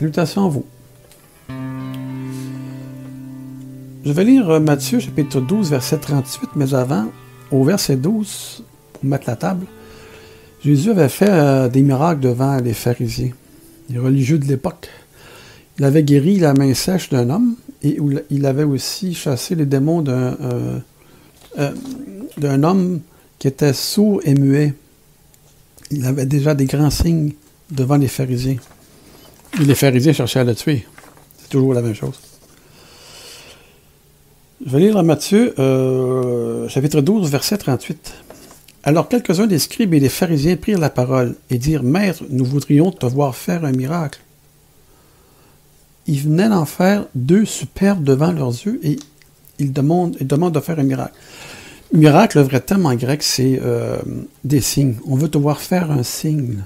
[0.00, 0.64] Salutations à vous.
[4.02, 7.08] Je vais lire euh, Matthieu chapitre 12, verset 38, mais avant,
[7.50, 8.64] au verset 12,
[8.94, 9.66] pour mettre la table,
[10.64, 13.32] Jésus avait fait euh, des miracles devant les pharisiens,
[13.90, 14.88] les religieux de l'époque.
[15.78, 17.98] Il avait guéri la main sèche d'un homme et
[18.30, 20.34] il avait aussi chassé les démons d'un
[21.58, 21.72] euh,
[22.38, 23.00] d'un homme
[23.38, 24.72] qui était sourd et muet.
[25.90, 27.32] Il avait déjà des grands signes
[27.70, 28.56] devant les pharisiens.
[29.58, 30.86] Les pharisiens cherchaient à le tuer.
[31.38, 32.20] C'est toujours la même chose.
[34.64, 38.14] Je vais lire Matthieu, euh, chapitre 12, verset 38.
[38.82, 42.90] Alors quelques-uns des scribes et des pharisiens prirent la parole et dirent Maître, nous voudrions
[42.92, 44.20] te voir faire un miracle.
[46.06, 48.98] Ils venaient d'en faire deux superbes devant leurs yeux et
[49.58, 51.14] ils demandent, ils demandent de faire un miracle.
[51.92, 53.98] Miracle, le vrai terme en grec, c'est euh,
[54.44, 54.94] des signes.
[55.06, 56.62] On veut te voir faire un signe.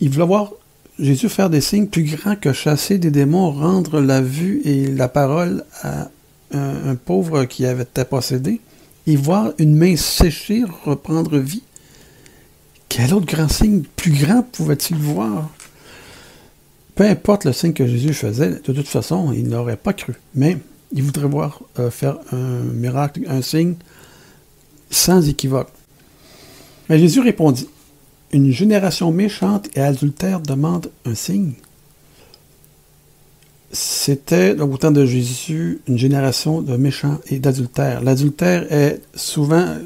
[0.00, 0.52] Ils veulent voir
[0.98, 5.08] Jésus faire des signes plus grands que chasser des démons, rendre la vue et la
[5.08, 6.10] parole à
[6.52, 8.60] un, pauvre qui avait été possédé,
[9.06, 11.62] et voir une main séchée reprendre vie.
[12.88, 15.50] Quel autre grand signe plus grand pouvait-il voir?
[16.94, 20.14] Peu importe le signe que Jésus faisait, de toute façon, il n'aurait pas cru.
[20.34, 20.58] Mais
[20.92, 23.76] il voudrait voir euh, faire un miracle, un signe,
[24.90, 25.70] sans équivoque.
[26.90, 27.66] Mais Jésus répondit,
[28.32, 31.52] Une génération méchante et adultère demande un signe.
[33.72, 38.02] C'était, au temps de Jésus, une génération de méchants et d'adultères.
[38.02, 39.76] L'adultère est souvent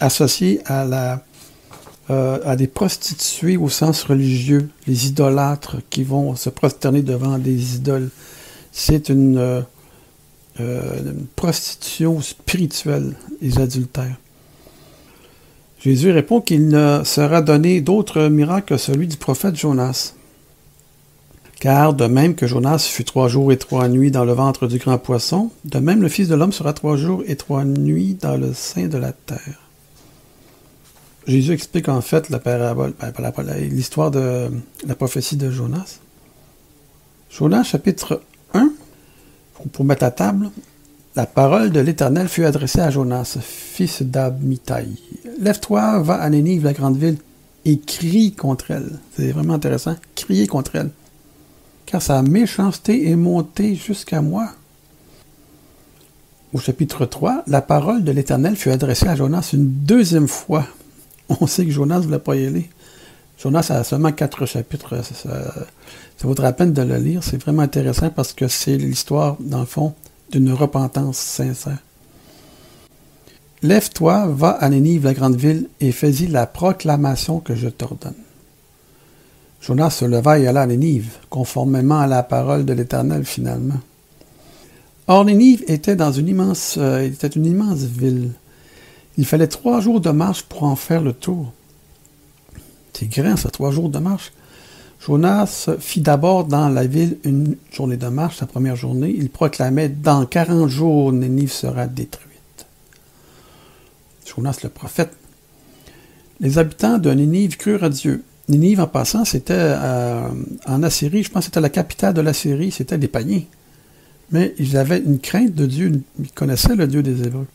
[0.00, 7.38] associé euh, à des prostituées au sens religieux, les idolâtres qui vont se prosterner devant
[7.38, 8.10] des idoles.
[8.72, 9.62] C'est une, euh,
[10.60, 14.16] euh, prostitution spirituelle, les adultères.
[15.82, 20.14] Jésus répond qu'il ne sera donné d'autre miracle que celui du prophète Jonas.
[21.58, 24.78] Car de même que Jonas fut trois jours et trois nuits dans le ventre du
[24.78, 28.36] grand poisson, de même le Fils de l'homme sera trois jours et trois nuits dans
[28.36, 29.60] le sein de la terre.
[31.26, 33.12] Jésus explique en fait la parabole, ben,
[33.68, 34.50] l'histoire de
[34.86, 35.98] la prophétie de Jonas.
[37.28, 38.22] Jonas chapitre
[38.54, 38.70] 1,
[39.72, 40.50] pour mettre à table,
[41.16, 44.86] la parole de l'Éternel fut adressée à Jonas, fils d'Amitai.
[45.42, 47.18] Lève-toi, va à Nénive, la grande ville,
[47.64, 49.00] et crie contre elle.
[49.16, 49.96] C'est vraiment intéressant.
[50.14, 50.90] Crier contre elle.
[51.84, 54.50] Car sa méchanceté est montée jusqu'à moi.
[56.52, 60.64] Au chapitre 3, la parole de l'Éternel fut adressée à Jonas une deuxième fois.
[61.28, 62.70] On sait que Jonas ne voulait pas y aller.
[63.36, 65.02] Jonas a seulement quatre chapitres.
[65.02, 65.66] Ça,
[66.22, 67.24] vaudra la peine de le lire.
[67.24, 69.92] C'est vraiment intéressant parce que c'est l'histoire, dans le fond,
[70.30, 71.78] d'une repentance sincère.
[73.62, 78.14] Lève-toi, va à Nénive, la grande ville, et fais-y la proclamation que je t'ordonne.
[79.60, 83.78] Jonas se leva et alla à Nénive, conformément à la parole de l'Éternel finalement.
[85.06, 88.30] Or, Nénive était dans une immense, euh, une immense ville.
[89.16, 91.52] Il fallait trois jours de marche pour en faire le tour.
[92.92, 94.32] C'est grand, ça, trois jours de marche.
[95.06, 99.14] Jonas fit d'abord dans la ville une journée de marche, sa première journée.
[99.16, 102.31] Il proclamait Dans quarante jours, Nénive sera détruite.
[104.24, 105.12] Jonas le prophète.
[106.40, 108.22] Les habitants de Nénive crurent à Dieu.
[108.48, 110.28] Nénive, en passant, c'était euh,
[110.66, 113.46] en Assyrie, je pense que c'était la capitale de l'Assyrie, c'était des paniers.
[114.30, 117.46] Mais ils avaient une crainte de Dieu, ils connaissaient le Dieu des Hébreux.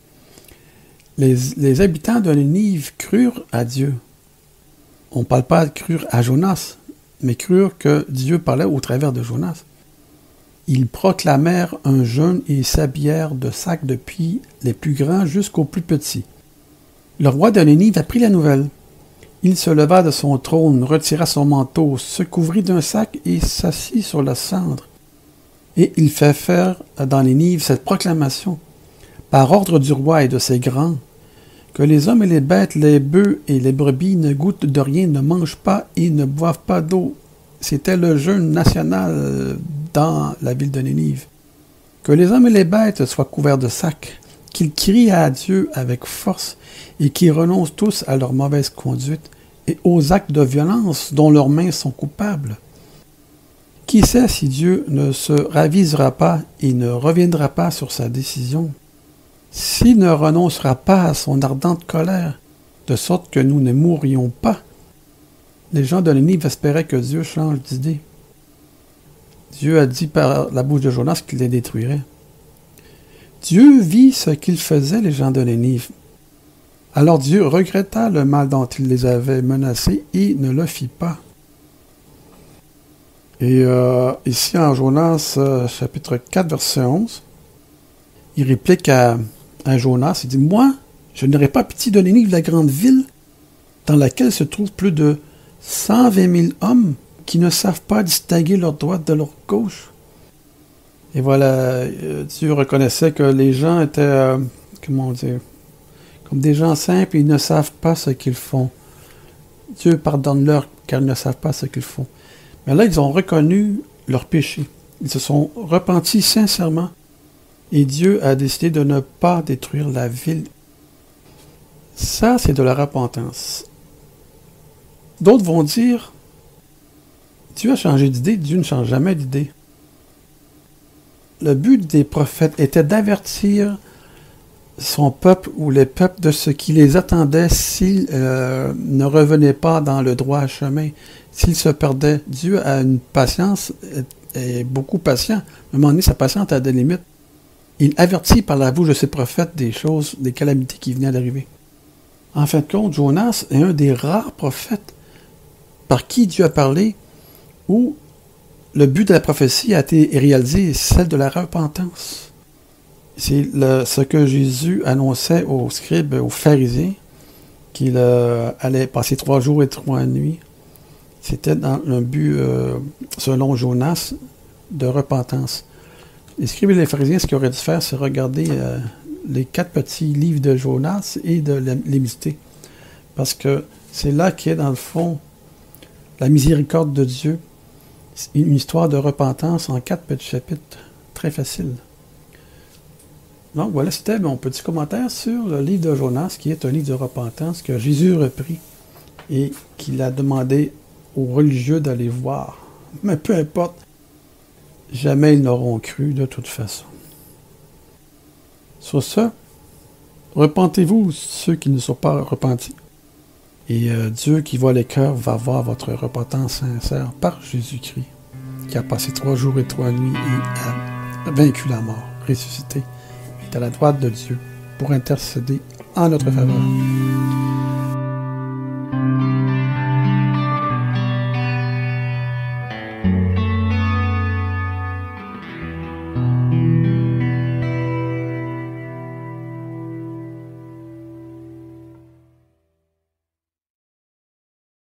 [1.18, 3.96] Les, habitants de Nénive crurent à Dieu
[5.12, 6.78] on ne parle pas de crure à Jonas,
[7.22, 9.64] mais crure que Dieu parlait au travers de Jonas.
[10.68, 16.26] Ils proclamèrent un jeûne et s'habillèrent de sacs depuis les plus grands jusqu'aux plus petits.
[17.20, 18.68] Le roi de Nénive apprit la nouvelle.
[19.42, 24.04] Il se leva de son trône, retira son manteau, se couvrit d'un sac et s'assit
[24.04, 24.88] sur la cendre.
[25.78, 28.60] Et il fait faire dans les cette proclamation.
[29.32, 30.98] Par ordre du roi et de ses grands,
[31.74, 35.08] que les hommes et les bêtes, les bœufs et les brebis ne goûtent de rien,
[35.08, 37.16] ne mangent pas et ne boivent pas d'eau.
[37.62, 39.58] C'était le jeûne national
[39.92, 41.26] dans la ville de Nénive.
[42.04, 44.20] Que les hommes et les bêtes soient couverts de sacs,
[44.58, 46.58] qu'ils crient à Dieu avec force
[47.00, 49.30] et qu'ils renoncent tous à leur mauvaise conduite
[49.68, 52.58] et aux actes de violence dont leurs mains sont coupables.
[53.86, 58.72] Qui sait si Dieu ne se ravisera pas et ne reviendra pas sur sa décision?
[59.52, 62.40] S'il ne renoncera pas à son ardente colère,
[62.88, 64.58] de sorte que nous ne mourrions pas,
[65.72, 68.00] les gens de Nénive espéraient que Dieu change d'idée.
[69.52, 72.02] Dieu a dit par la bouche de Jonas qu'il les détruirait.
[73.42, 75.90] Dieu vit ce qu'ils faisaient, les gens de Nénive.
[76.94, 81.18] Alors Dieu regretta le mal dont il les avait menacés et ne le fit pas.
[83.40, 87.22] Et euh, ici, en Jonas, euh, chapitre 4, verset 11,
[88.36, 89.18] il réplique à,
[89.78, 90.74] Jonas, il dit, Moi,
[91.14, 93.06] je n'aurai pas pitié de de la grande ville,
[93.86, 95.18] dans laquelle se trouvent plus de
[95.62, 96.96] 120 000 hommes
[97.28, 99.92] qui ne savent pas distinguer leur droite de leur gauche.
[101.16, 104.36] Et voilà, euh, Dieu reconnaissait que les gens étaient,
[104.86, 105.40] comment dire,
[106.30, 108.70] comme des gens simples, ils ne savent pas ce qu'ils font.
[109.80, 112.06] Dieu pardonne-leur car ils ne savent pas ce qu'ils font.
[112.66, 114.66] Mais là, ils ont reconnu leur péché.
[115.02, 116.90] Ils se sont repentis sincèrement.
[117.72, 120.46] Et Dieu a décidé de ne pas détruire la ville.
[121.96, 123.66] Ça, c'est de la repentance.
[125.20, 126.14] D'autres vont dire,
[127.56, 129.52] Dieu a changé d'idée, Dieu ne change jamais d'idée.
[131.42, 133.78] Le but des prophètes était d'avertir
[134.78, 139.82] son peuple ou les peuples de ce qui les attendait s'ils euh, ne revenaient pas
[139.82, 140.90] dans le droit chemin,
[141.32, 142.22] s'ils se perdaient.
[142.28, 143.74] Dieu a une patience,
[144.36, 145.38] est, beaucoup patient.
[145.38, 147.02] À un moment donné, sa patience a des limites.
[147.80, 151.48] Il avertit par la bouche de ses prophètes des choses, des calamités qui venaient d'arriver.
[152.34, 154.94] En fin de compte, Jonas est un des rares prophètes
[155.88, 156.96] par qui Dieu a parlé
[157.68, 157.96] où
[158.74, 162.32] le but de la prophétie a été réalisé, celle de la repentance.
[163.18, 166.94] C'est ce que Jésus annonçait aux scribes, aux pharisiens,
[167.74, 170.40] qu'il euh, allait passer trois jours et trois nuits.
[171.22, 172.78] C'était dans un but, euh,
[173.18, 174.14] selon Jonas,
[174.72, 175.66] de repentance.
[176.38, 178.78] Les scribes et les pharisiens, ce qu'ils auraient dû faire, c'est regarder euh,
[179.28, 181.54] les quatre petits livres de Jonas et de
[181.86, 182.38] l'émité.
[183.16, 185.20] Parce que c'est là qu'est, dans le fond,
[186.20, 187.40] la miséricorde de Dieu.
[188.34, 190.80] Une histoire de repentance en quatre petits chapitres.
[191.14, 191.74] Très facile.
[193.56, 196.88] Donc voilà, c'était mon petit commentaire sur le livre de Jonas, qui est un livre
[196.88, 198.60] de repentance que Jésus reprit
[199.30, 200.74] et qu'il a demandé
[201.16, 202.58] aux religieux d'aller voir.
[203.04, 203.76] Mais peu importe,
[204.92, 206.86] jamais ils n'auront cru de toute façon.
[208.80, 209.30] Sur ce,
[210.36, 212.76] repentez-vous ceux qui ne sont pas repentis.
[213.70, 218.06] Et euh, Dieu qui voit les cœurs va voir votre repentance sincère par Jésus-Christ,
[218.70, 222.82] qui a passé trois jours et trois nuits et a vaincu la mort, ressuscité
[223.58, 224.38] à la droite de Dieu
[224.78, 225.60] pour intercéder
[225.96, 226.56] en notre faveur.